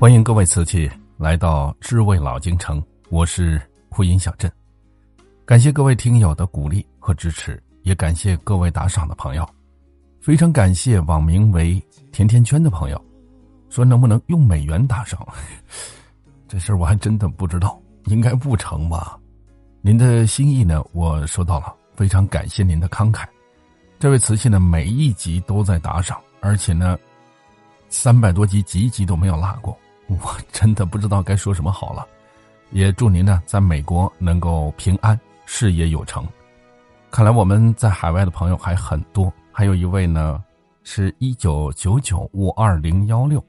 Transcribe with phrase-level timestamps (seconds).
[0.00, 4.48] 欢迎各位瓷器来到知味老京城，我是呼音小镇。
[5.44, 9.44] 感谢各位听友的鼓励和支持，也感谢各位打赏的朋友。
[10.20, 13.04] 非常感谢网名为甜甜圈的朋友，
[13.70, 15.26] 说能不能用美元打赏？
[16.46, 19.18] 这事儿我还真的不知道，应该不成吧？
[19.80, 23.26] 您的心意呢，我收到了，非常感谢您的慷慨。
[23.98, 26.96] 这位瓷器呢，每一集都在打赏，而且呢，
[27.88, 29.76] 三百多集集集都没有落过。
[30.08, 32.06] 我真的不知道该说什么好了，
[32.70, 36.26] 也祝您呢在美国能够平安，事业有成。
[37.10, 40.42] 看来我们在海外的朋友还很多，还有一位呢，
[40.82, 43.42] 是一九九九五二零幺六。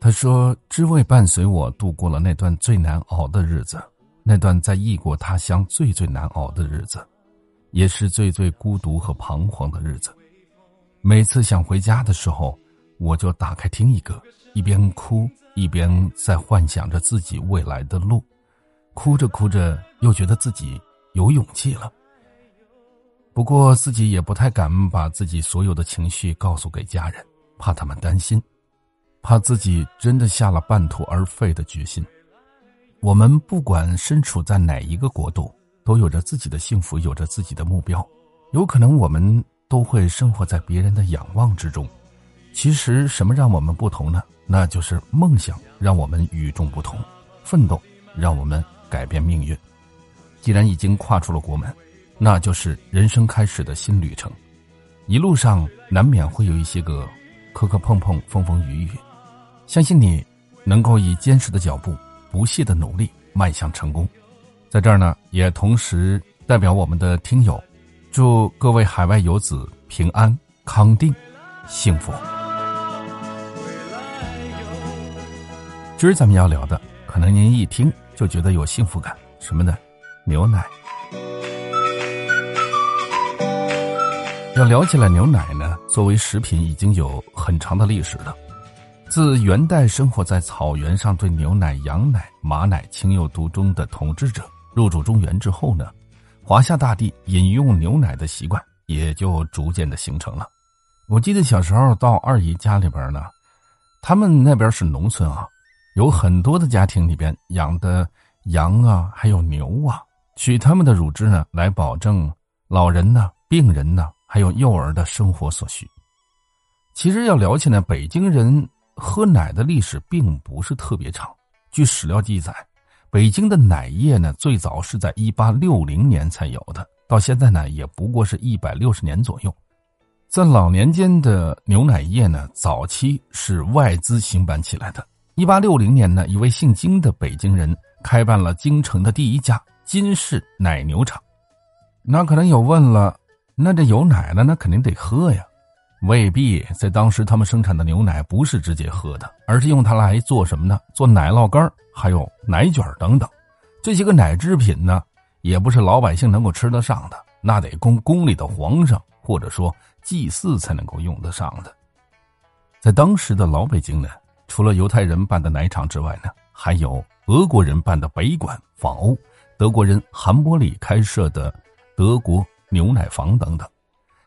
[0.00, 3.82] 他说：“知味伴随我度过了那段最难熬的日子，
[4.22, 7.04] 那段在异国他乡最最难熬的日子，
[7.72, 10.14] 也是最最孤独和彷徨的日子。
[11.00, 12.56] 每次想回家的时候，
[12.98, 14.20] 我就打开听一个。”
[14.54, 18.24] 一边哭一边在幻想着自己未来的路，
[18.92, 20.80] 哭着哭着又觉得自己
[21.12, 21.92] 有勇气了。
[23.32, 27.24] 不过自己也不太敢把自己所有的情绪告诉给家人，
[27.56, 28.42] 怕他们担心，
[29.22, 32.04] 怕自己真的下了半途而废的决心。
[33.00, 38.04] 我们不管身处在哪一个国度，都有着自己的幸福，有着自己的目标。
[38.52, 41.88] 有可能我们都会生活在别人的仰望之中。
[42.58, 44.20] 其实，什么让我们不同呢？
[44.44, 46.98] 那就是梦想让我们与众不同，
[47.44, 47.80] 奋斗
[48.16, 49.56] 让我们改变命运。
[50.40, 51.72] 既然已经跨出了国门，
[52.18, 54.28] 那就是人生开始的新旅程。
[55.06, 57.08] 一路上难免会有一些个
[57.52, 58.90] 磕磕碰碰、风风雨雨，
[59.68, 60.26] 相信你
[60.64, 61.96] 能够以坚实的脚步、
[62.32, 64.04] 不懈的努力迈向成功。
[64.68, 67.62] 在这儿呢，也同时代表我们的听友，
[68.10, 71.14] 祝各位海外游子平安、康定、
[71.68, 72.12] 幸福。
[75.98, 79.76] 今儿咱们要聊的，可能您一听就觉得有幸福感，什么呢？
[80.22, 80.64] 牛奶。
[84.54, 88.32] 要聊起来牛奶呢，作为食品已经有很长的历史了。
[89.08, 95.90] 自元代生活在草原上、对牛奶、羊奶、马奶情有独钟的统治者入主中原之后呢，
[96.44, 100.46] 华夏大地饮用牛奶的习惯也就逐渐的形成了。
[101.08, 103.24] 我记得小时候到二姨家里边呢，
[104.00, 105.44] 他们那边是农村啊。
[105.98, 108.08] 有很多的家庭里边养的
[108.52, 110.00] 羊啊，还有牛啊，
[110.36, 112.32] 取他们的乳汁呢，来保证
[112.68, 115.84] 老人呢、病人呢，还有幼儿的生活所需。
[116.94, 118.64] 其实要聊起来，北京人
[118.94, 121.28] 喝奶的历史并不是特别长。
[121.72, 122.54] 据史料记载，
[123.10, 129.52] 北京的奶业呢，最早是在一八六零年才有的，到现在呢，也不过是一百六十年左右。
[130.28, 135.04] 在老年间的牛奶业呢，早期是外资兴办起来的。
[135.38, 137.72] 一八六零年呢，一位姓金的北京人
[138.02, 141.22] 开办了京城的第一家金氏奶牛场。
[142.02, 143.16] 那可能有问了，
[143.54, 145.46] 那这有奶了，那肯定得喝呀？
[146.02, 150.76] 未必，在当时他们生产的牛奶不是直接喝的，而是用它来做什么呢？
[150.92, 153.30] 做奶酪干还有奶卷等等。
[153.80, 155.00] 这些个奶制品呢，
[155.42, 159.72] 也不是老百姓能够吃得上的，那得供宫里的皇上或者说
[160.02, 161.72] 祭祀才能够用得上的。
[162.80, 164.08] 在当时的老北京呢。
[164.48, 169.16] 除了犹太人办的奶厂之外呢，还有俄国人办的北馆仿欧，
[169.56, 171.54] 德国人韩伯里开设的
[171.96, 173.68] 德国牛奶房等等。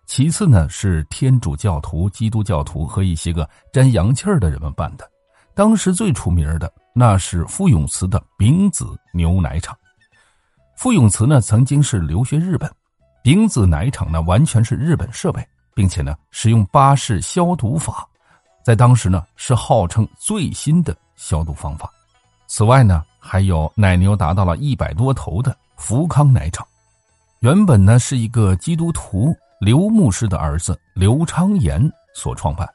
[0.05, 5.09] 其次呢是天主教徒、基督教徒和一些个沾洋气儿的人们办的。
[5.53, 9.77] 当时最出名的那是傅永慈的丙子牛奶厂。
[10.75, 12.69] 傅永慈呢曾经是留学日本，
[13.21, 18.07] 丙子奶厂呢完全是日本设备，并且呢使用巴氏消毒法。
[18.63, 21.89] 在当时呢，是号称最新的消毒方法。
[22.47, 26.65] 此外呢，还有奶牛达到了一百多头的福康奶厂，
[27.39, 31.81] 原本呢是一个基督徒刘牧师的儿子刘昌言
[32.13, 32.67] 所创办，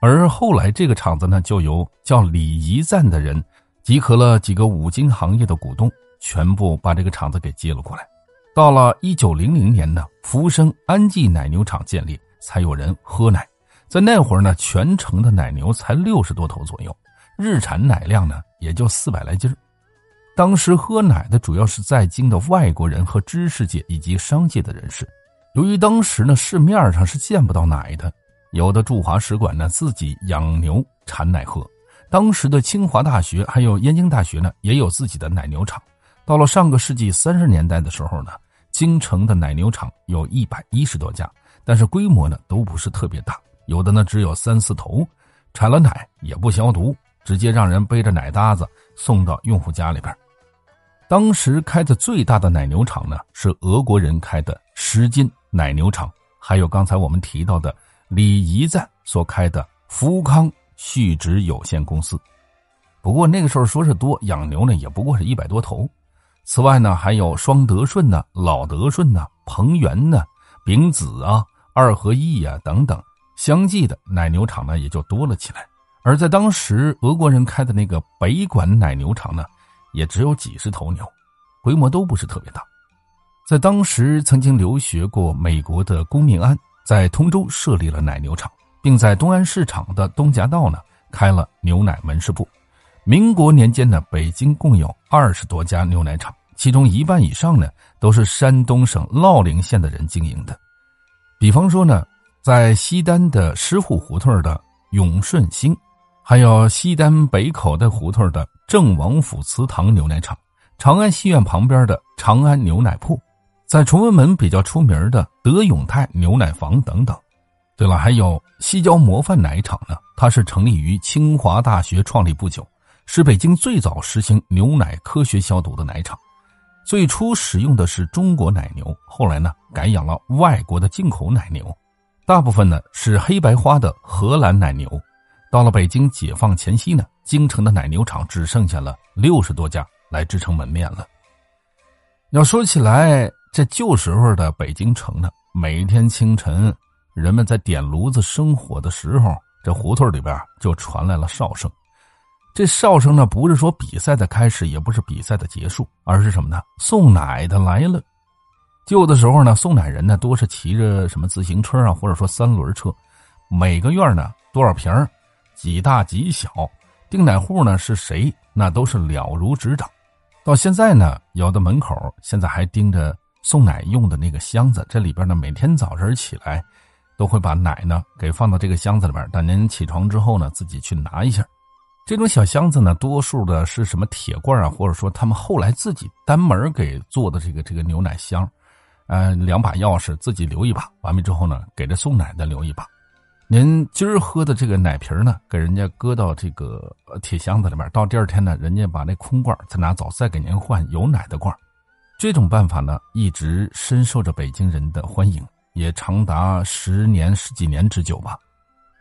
[0.00, 3.42] 而后来这个厂子呢，就由叫李仪赞的人
[3.82, 5.90] 集合了几个五金行业的股东，
[6.20, 8.06] 全部把这个厂子给接了过来。
[8.54, 13.48] 到了一九零零年呢，福生安记奶牛场建立，才有人喝奶。
[13.92, 16.96] 在那会儿呢，全城的奶牛才六十多头左右，
[17.36, 19.54] 日产奶量呢也就四百来斤
[20.34, 25.06] 当时喝奶的主要是在京的外国人和知识界以及商界的人士。
[25.54, 28.10] 由于当时呢市面上是见不到奶的，
[28.52, 31.62] 有的驻华使馆呢自己养牛产奶喝。
[32.08, 35.82] 当时的清华大学还有燕京大学呢也有自己的奶牛场。
[36.24, 38.32] 到了上个世纪三十年代的时候呢，
[38.70, 41.30] 京城的奶牛场有一百一十多家，
[41.62, 43.38] 但是规模呢都不是特别大。
[43.72, 45.06] 有的呢只有三四头，
[45.54, 50.14] 产了奶也不消毒，直接让人背着奶搭子送到用户家里边。
[51.08, 57.74] 当时开的最大的奶牛场呢，是俄国人开的什金奶牛场，还有刚才我们提到的
[58.08, 62.20] 李仪赞所开的福康畜殖有限公司。
[63.00, 65.88] 不过那个时候说是多养牛呢，也不过是一百多头。
[66.44, 70.22] 此外呢，还有双德顺呢、老德顺呢、鹏源呢、
[70.62, 71.42] 丙子啊、
[71.74, 73.02] 二合一啊等等，
[73.42, 75.66] 相继的奶牛场呢也就多了起来。
[76.04, 79.44] 而在当时，俄国人开的那个北管奶牛场呢，
[79.92, 81.04] 也只有几十头牛，
[81.60, 82.62] 规模都不是特别大。
[83.48, 86.56] 在当时，曾经留学过美国的龚明安
[86.86, 88.48] 在通州设立了奶牛场，
[88.80, 90.78] 并在东安市场的东夹道呢
[91.10, 92.46] 开了牛奶门市部。
[93.02, 97.68] 民国年间呢，北京共有二十多家牛奶厂，其中一半以上呢
[97.98, 100.56] 都是山东省乐陵县的人经营的。
[101.40, 102.06] 比方说呢，
[102.42, 104.60] 在西单的狮户胡同的
[104.90, 105.76] 永顺兴，
[106.24, 110.36] 还有西单北口袋胡同的郑王府祠堂牛奶厂，
[110.76, 113.16] 长安戏院旁边的长安牛奶铺，
[113.68, 117.16] 在崇文门比较出名的德永泰牛奶房等等。
[117.76, 122.66] 对了，还有西郊模范奶厂呢，它是成立于清华大学创立不久。
[123.06, 126.18] 是北京最早实行牛奶科学消毒的奶厂，
[126.84, 131.72] 最初使用的是中国奶牛，后来呢改养了外国的进口奶牛，
[132.32, 134.88] 大部分呢是黑白花的荷兰奶牛。
[135.50, 141.06] 到了北京解放前夕呢，京城的奶牛场只剩下了六十多家来支撑门面了。
[142.30, 146.74] 要说起来，这旧时候的北京城呢，每天清晨
[147.12, 151.70] 人们在点炉子生火的时候，这胡同里边就传来了哨声。
[152.54, 156.62] 这哨声呢，不是说比赛的开始，也不是比赛的结束，而是什么呢？
[156.78, 158.00] 送奶的来了。
[158.84, 162.92] 旧的时候呢，送奶人呢，多是骑着什么自行车啊，或者说三轮车。
[163.48, 164.92] 每个院呢，多少瓶
[165.54, 166.50] 几大几小，
[167.08, 169.88] 订奶户呢是谁，那都是了如指掌。
[170.44, 176.62] 到现在呢，有的门口现在还盯着送奶用的那个箱子，这里边呢，每天早晨起来，
[177.16, 181.44] 都会把奶呢给放到这个箱子里边，等您起床之后呢，自己去拿一下。
[182.04, 188.48] 这种小箱子呢，多数的是什么铁罐啊，或者说他们后来自己单门给做的这个这个牛奶箱，
[189.12, 192.86] 呃，两把钥匙自己留一把，完了之后呢，给这送奶的留一把。
[193.46, 201.54] 您今儿喝的这个奶瓶呢，给人家搁到这个铁箱子里面，到第二天呢，人家把那空罐再拿走，再给您换有奶的罐。
[202.18, 208.38] 这种办法呢，一直深受着北京人的欢迎，也长达十年十几年之久吧。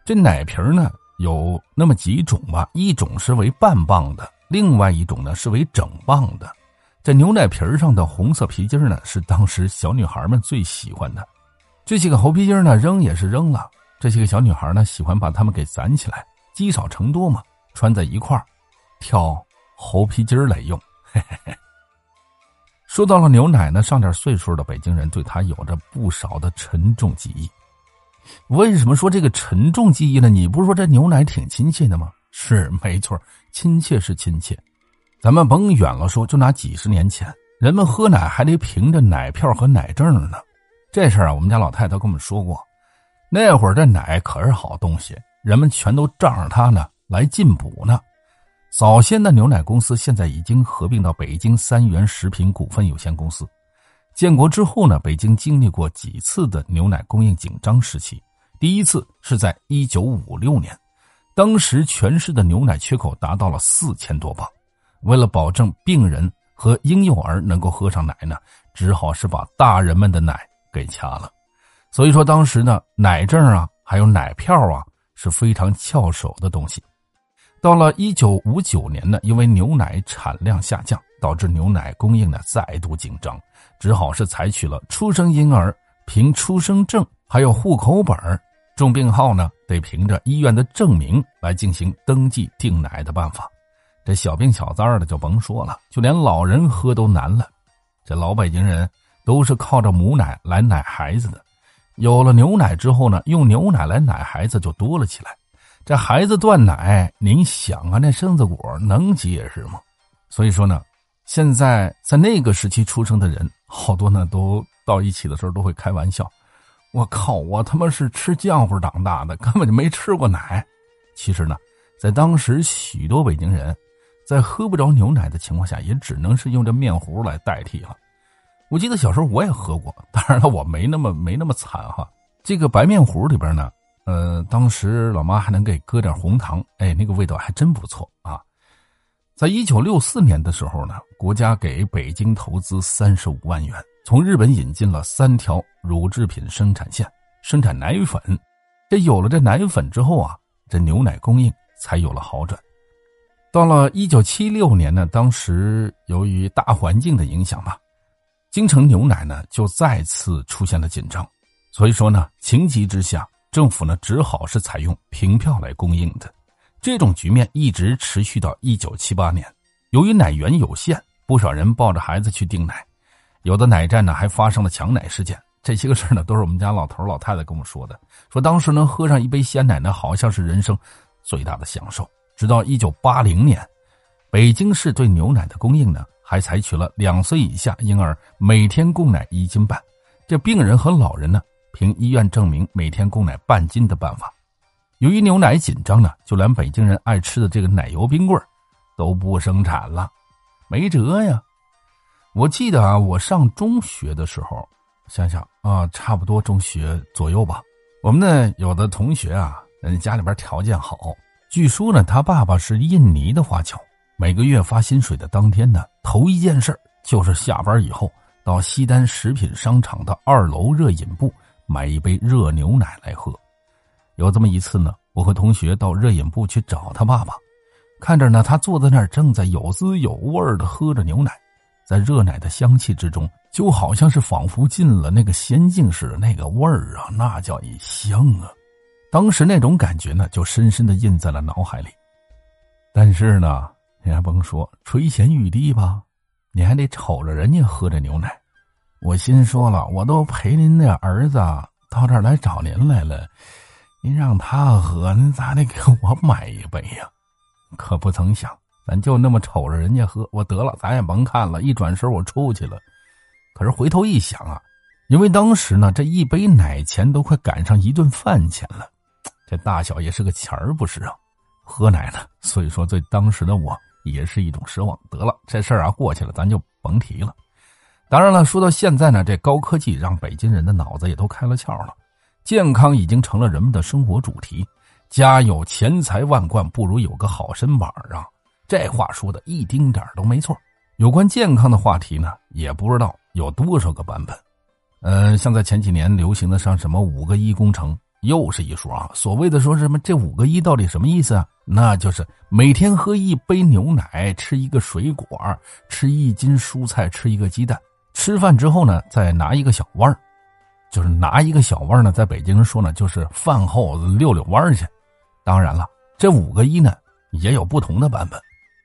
[0.06, 0.92] 这奶瓶呢。
[1.20, 6.52] 有那么几种吧，一种是为半磅的，另外一种呢是为整磅的。
[7.04, 11.28] 这牛奶瓶上的红色皮筋呢，是当时小女孩们最喜欢的。
[11.84, 13.68] 这些个猴皮筋呢，扔也是扔了。
[14.00, 17.42] 这些个小女孩呢，喜欢把它们给攒起来，积少成多嘛，
[17.74, 18.46] 穿在一块儿，
[19.00, 19.44] 跳
[19.76, 20.80] 猴皮筋来用。
[21.04, 21.56] 嘿嘿嘿。
[22.86, 27.50] 说到了牛奶呢，上点岁数的北京人对它有着不少的沉重记忆。
[28.50, 30.30] 为什么说这个沉重记忆呢？
[30.30, 32.12] 你不是说这牛奶挺亲切的吗？
[32.30, 33.20] 是没错，
[33.52, 34.56] 亲切是亲切。
[35.22, 40.40] 咱们甭远了说，就拿几十年前，人们喝奶还得凭着奶票和奶证呢。
[40.92, 42.60] 这事儿啊，我们家老太太跟我们说过。
[43.30, 48.00] 那会儿这奶可是好东西，人们全都仗着它呢来进补呢。
[48.72, 53.48] 早先的牛奶公司现在已经合并到北京三元食品股份有限公司。
[54.16, 58.20] 建国之后呢，北京经历过几次的牛奶供应紧张时期。
[58.60, 60.76] 第一次是在一九五六年，
[61.36, 64.48] 当时全市的牛奶缺口达到了四千多磅。
[65.04, 68.36] 为了保证病人和婴幼儿能够喝上奶呢，
[68.74, 70.40] 只好是把大人们的奶
[70.72, 71.30] 给掐了。
[71.92, 74.84] 所以说，当时呢，奶证啊，还有奶票啊，
[75.16, 76.84] 是非常翘首的东西。
[77.62, 81.00] 到了一九五九年呢，因为牛奶产量下降。
[81.22, 83.40] 导致牛奶供应呢再度紧张，
[83.80, 85.72] 只好是采取了出生婴儿
[86.08, 88.18] 凭出生证还有户口本
[88.76, 93.48] 重病号呢得凭着医院的证明来进行登记订奶的办法。
[94.04, 97.48] 这小病小灾的就甭说了，就连老人喝都难了。
[98.06, 98.90] 这老北京人
[99.26, 101.42] 都是靠着母奶来奶孩子的，
[101.96, 105.32] 有了牛奶之后呢，用牛奶来奶孩子就多了起来。
[105.86, 109.80] 这孩子断奶，您想啊，那身子骨能结实吗？
[110.30, 110.82] 所以说呢。
[111.24, 116.30] 现在在那个时期出生的人，好多呢，都到一起的时候都会开玩笑
[116.92, 120.66] ：“我靠，我他妈是吃浆糊长大的，根本就没吃过奶。”
[121.16, 121.56] 其实呢，
[122.02, 123.74] 在当时许多北京人，
[124.28, 127.96] 在喝不着牛奶的情况下，也只能是用这面糊来代替了。
[128.70, 132.10] 我记得小时候我也喝过，当然了，我没那么没那么惨哈。
[132.44, 133.70] 这个白面糊里边呢，
[134.06, 138.42] 呃，当时老妈还能给搁点红糖，哎，那个味道还真不错啊。
[139.36, 143.76] 在一九六四年的时候呢，国家给北京投资三十五万元，
[144.06, 147.06] 从日本引进了三条乳制品生产线，
[147.44, 148.22] 生产奶粉。
[148.90, 150.38] 这有了这奶粉之后啊，
[150.70, 152.60] 这牛奶供应才有了好转。
[153.52, 157.78] 到了一九七六年呢，当时由于大环境的影响吧，
[158.50, 161.28] 京城牛奶呢就再次出现了紧张，
[161.70, 166.34] 所以说呢，情急之下，政府呢只好是采用凭票来供应的。
[166.80, 169.46] 这种局面一直持续到一九七八年。
[169.90, 172.82] 由于奶源有限，不少人抱着孩子去订奶，
[173.44, 175.38] 有的奶站呢还发生了抢奶事件。
[175.62, 178.00] 这些个事呢，都是我们家老头老太太跟我说的，
[178.32, 180.78] 说当时能喝上一杯鲜奶呢，好像是人生
[181.22, 182.10] 最大的享受。
[182.42, 183.64] 直到一九八零年，
[184.32, 189.80] 北京市对牛奶的供应呢，还采取了两岁以下婴儿每天供奶一斤半，
[190.28, 191.40] 这病人和老人呢，
[191.72, 194.34] 凭医院证明每天供奶半斤的办法。
[194.98, 198.42] 由于牛奶紧张呢，就连北京人爱吃的这个奶油冰棍
[198.98, 200.10] 都不生产了，
[200.68, 201.40] 没辙呀。
[202.34, 204.68] 我记得啊，我上中学的时候，
[205.08, 207.62] 想想啊，差不多中学左右吧。
[208.02, 210.98] 我们呢，有的同学啊，人家里边条件好。
[211.52, 213.78] 据说呢，他爸爸是印尼的华侨，
[214.16, 218.10] 每个月发薪水的当天呢，头一件事就是下班以后
[218.42, 221.30] 到西单食品商场的二楼热饮部
[221.66, 223.38] 买一杯热牛奶来喝。
[224.16, 227.34] 有这么一次呢，我和同学到热饮部去找他爸爸，
[228.00, 231.34] 看着呢，他坐在那儿正在有滋有味的喝着牛奶，
[231.86, 238.50] 在热奶的香气之中，就好像是仿佛进了那个仙境似的，那个味儿啊，那叫一香啊！
[239.12, 241.90] 当时那种感觉呢，就深深的印在了脑海里。
[242.94, 243.70] 但是呢，
[244.04, 246.02] 你还甭说，垂涎欲滴吧，
[246.54, 248.32] 你还得瞅着人家喝这牛奶。
[249.02, 251.40] 我心说了，我都陪您的儿子
[251.90, 253.28] 到这儿来找您来了，
[254.02, 257.06] 您让他喝，您咋得给我买一杯呀？
[257.78, 258.50] 可不曾想，
[258.88, 262.78] 咱就那么瞅着人家喝，我得了，咱也甭看了，一转身我出去了。
[263.56, 264.62] 可是回头一想啊，
[265.10, 268.90] 因为当时呢，这一杯奶钱都快赶上一顿饭钱了。
[269.52, 271.12] 这大小也是个钱儿，不是啊？
[271.66, 274.98] 喝奶呢，所以说对当时的我也是一种奢望。
[275.10, 277.36] 得了，这事儿啊过去了，咱就甭提了。
[278.08, 281.94] 当然了，说到现在呢，这高科技让北京人的脑子也都开了窍了，
[282.46, 284.66] 健康已经成了人们的生活主题。
[285.10, 288.24] 家有钱财万贯，不如有个好身板啊！
[288.70, 290.58] 这话说的一丁点都没错。
[290.96, 294.34] 有关健康的话题呢，也不知道有多少个版本。
[295.02, 297.98] 嗯，像在前几年流行的上什么五个一工程。
[298.22, 299.10] 又是一说啊！
[299.16, 301.46] 所谓的说什么这五个一到底什么意思啊？
[301.66, 305.28] 那就是每天喝一杯牛奶，吃一个水果，
[305.90, 307.80] 吃一斤蔬菜，吃一个鸡蛋。
[308.14, 310.16] 吃饭之后呢，再拿一个小弯儿，
[310.92, 314.86] 就是拿一个小弯儿呢，在北京人说呢，就是饭后溜溜弯儿去。
[315.44, 316.94] 当然了，这五个一呢
[317.32, 318.40] 也有不同的版本，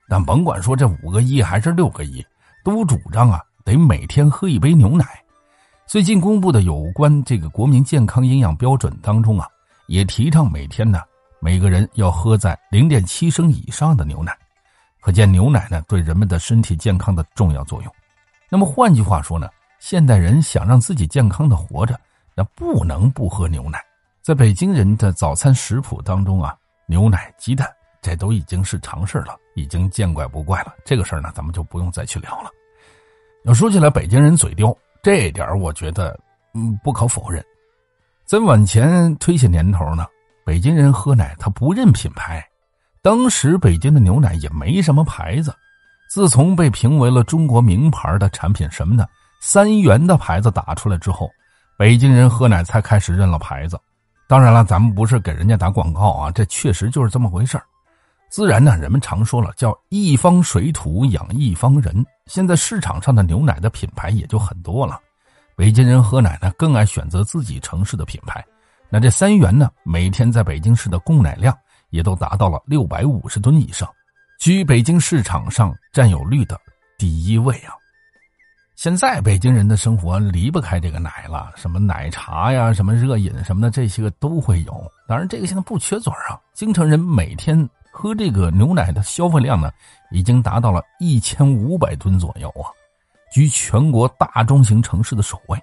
[0.09, 2.25] 但甭管说这五个一还是六个一，
[2.63, 5.05] 都主张啊得每天喝一杯牛奶。
[5.87, 9.47] 最近公布的有关这个国民健康营养标准当中啊，
[9.85, 10.99] 也提倡每天呢
[11.39, 14.37] 每个人要喝在零点七升以上的牛奶，
[14.99, 17.95] 可见牛奶呢对人们的身体健康的重要作用。
[18.49, 19.47] 那么换句话说呢，
[19.79, 21.97] 现代人想让自己健康的活着，
[22.35, 23.81] 那不能不喝牛奶。
[24.21, 26.53] 在北京人的早餐食谱当中啊，
[26.85, 27.65] 牛奶、鸡蛋
[28.01, 30.75] 这都已经是常事了，已经见怪不怪了。
[30.83, 32.49] 这个事儿呢，咱们就不用再去聊了。
[33.45, 34.77] 要说起来，北京人嘴刁。
[35.01, 36.17] 这点我觉得，
[36.53, 37.43] 嗯，不可否认。
[38.25, 40.05] 再往前推些年头呢，
[40.45, 42.45] 北京人喝奶他不认品牌。
[43.01, 45.55] 当时北京的牛奶也没什么牌子。
[46.09, 49.07] 自从被评为了中国名牌的产品什么的
[49.41, 51.29] 三元的牌子打出来之后，
[51.77, 53.77] 北京人喝奶才开始认了牌子。
[54.27, 57.57] 当然了，咱们不是给人家打广告啊，这确实就是这么回事
[58.29, 62.05] 自然呢，人们常说了，叫一方水土养一方人。
[62.25, 64.99] 现在市场上的牛奶的品牌也就很多了，
[65.55, 68.43] 北京人喝奶呢更爱选择自己城市的品牌。
[68.89, 71.57] 那这三元呢，每天在北京市的供奶量
[71.89, 73.89] 也都达到了六百五十吨以上，
[74.39, 76.59] 居北京市场上占有率的
[76.97, 77.73] 第一位啊。
[78.75, 84.91] 现在北京人的生活离不开这个奶了，什么奶茶呀、什么热饮什么的，这些个都会有。
[85.07, 87.67] 当然，这个现在不缺嘴啊，京城人每天。
[87.97, 89.71] 喝这个牛奶的消费量呢，
[90.11, 92.69] 已经达到了一千五百吨左右啊，
[93.31, 95.59] 居全国大中型城市的首位。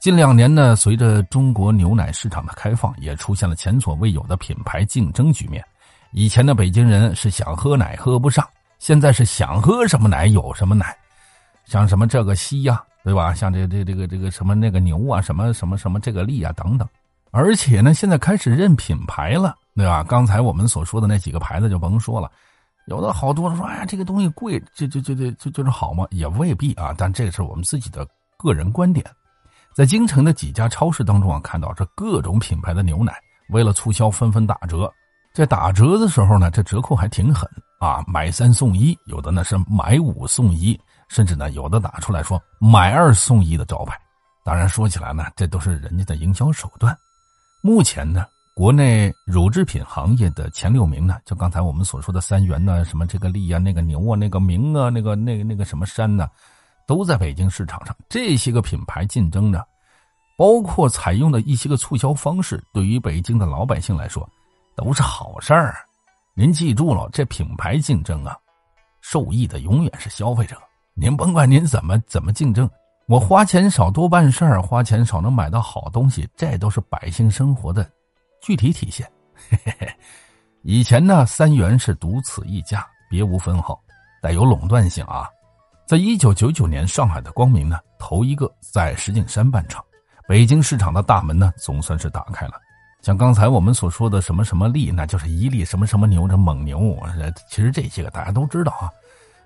[0.00, 5.62] 近两年呢，随着中国牛奶市场的开放，也出现了前所未有的品牌竞争局面。
[6.12, 10.96] 以前的北京人是想喝奶喝不上，现在是想喝什么奶有什么奶，
[11.66, 13.34] 像什么这个西呀，对吧？
[13.34, 16.88] 像这这这个这个什么那个牛啊，什么什么什么这个利啊等等。
[17.30, 20.02] 而且呢，现在开始认品牌了，对吧？
[20.02, 22.30] 刚才我们所说的那几个牌子就甭说了，
[22.86, 26.06] 有的好多人说，哎呀，这个东西贵，这这这这这就是好吗？
[26.10, 26.94] 也未必啊。
[26.96, 28.06] 但这是我们自己的
[28.38, 29.04] 个人观点。
[29.74, 33.12] 在京城的几家超市当中啊，看到这各种品牌的牛奶，
[33.50, 34.90] 为了促销纷纷打折。
[35.34, 37.46] 在打折的时候呢，这折扣还挺狠
[37.78, 43.94] 啊，买三送一，有的呢是买五送一，甚至呢有的打出来说买二送一的招牌。
[44.42, 46.96] 当然说起来呢，这都是人家的营销手段。
[47.62, 48.24] 目前呢，
[48.56, 56.26] 国内乳制品行业的前六名呢，就刚才我们所说的三元呢，什么这个利啊，那个牛啊，那个明啊，那个那个那个什么山呢，
[56.86, 57.94] 都在北京市场上。
[58.08, 59.62] 这些个品牌竞争呢，
[60.38, 64.26] 包括采用的一些个促销方式，对于北京的老百姓来说。
[64.74, 65.76] 都是好事儿，
[66.34, 68.36] 您记住了，这品牌竞争啊，
[69.02, 70.56] 受益的永远是消费者。
[70.94, 72.68] 您甭管您怎么怎么竞争，
[73.06, 77.90] 我花钱少多办事儿，花钱少能买到好东西，这都是百姓生活的
[78.40, 79.10] 具体体现。
[79.48, 79.88] 嘿嘿嘿，
[80.62, 83.80] 以前呢，三元是独此一家，别无分号，
[84.20, 85.28] 带有垄断性啊。
[85.86, 89.84] 在一九九九年，上海的光明呢，头一个在石景山办厂，
[90.26, 92.54] 北京市场的大门呢，总算是打开了。
[93.02, 96.98] 像刚才我们所说的什么什么利，那就是伊利什么什么牛，这蒙牛，
[97.48, 98.90] 其实这些个大家都知道啊。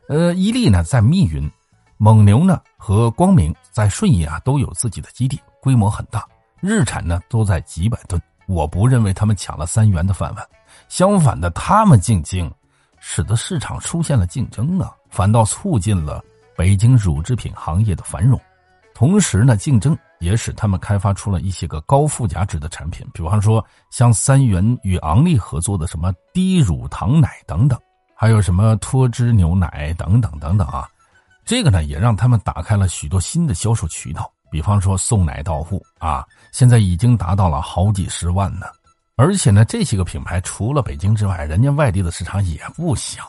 [0.08, 1.50] 呃，伊利呢在密云，
[1.98, 6.26] 蒙牛呢和光明在顺义啊都有自己的基地，规模很大，
[6.60, 8.20] 日产呢都在几百吨。
[8.50, 10.44] 我不认为他们抢了三元的饭碗，
[10.88, 12.50] 相反的，他们进京，
[12.98, 16.22] 使得市场出现了竞争啊，反倒促进了
[16.56, 18.38] 北京乳制品行业的繁荣。
[18.92, 19.96] 同时呢，竞争。
[20.20, 27.80] 也使他们开发出了一些个高附加值的产品，比方说像三元与昂利合作的什么低乳糖奶等等，
[28.14, 30.86] 还有什么脱脂牛奶等等等等啊。
[31.42, 38.66] 这个呢，也让他们打开了许多新的销售渠道，比方说送奶到户啊，现在已经达到了好几十万呢。
[39.16, 43.22] 而且呢，这些个品牌除了北京之外，人家外地的市场也不小。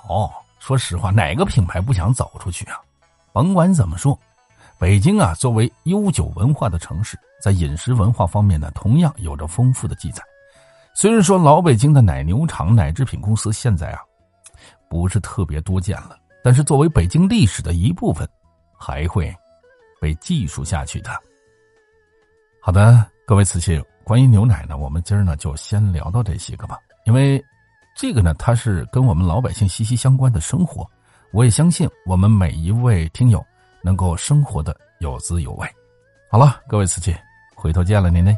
[0.59, 2.79] 说实话，哪个品牌不想走出去啊？
[3.33, 4.17] 甭管怎么说。
[4.79, 10.23] 北京啊，作为悠久文化的城市，在饮食文化方面呢，同样有着丰富的记载。
[10.93, 13.99] 虽然说老北京的奶牛场、奶制品公司现在啊，
[14.89, 18.27] 不是特别多见了，但是作为北京历史的一部分，
[18.77, 19.33] 还会
[20.01, 21.11] 被记述下去的。
[22.59, 27.41] 好的，各位瓷器，关于牛奶呢，我们今儿呢就先聊到这些个吧，因为
[27.95, 30.89] 这个呢，它是跟我们老百姓息息相关的生活，
[31.31, 33.41] 我也相信我们每一位听友。
[33.83, 35.67] 能够生活的有滋有味。
[36.29, 37.15] 好了，各位瓷器，
[37.55, 38.37] 回头见了您嘞。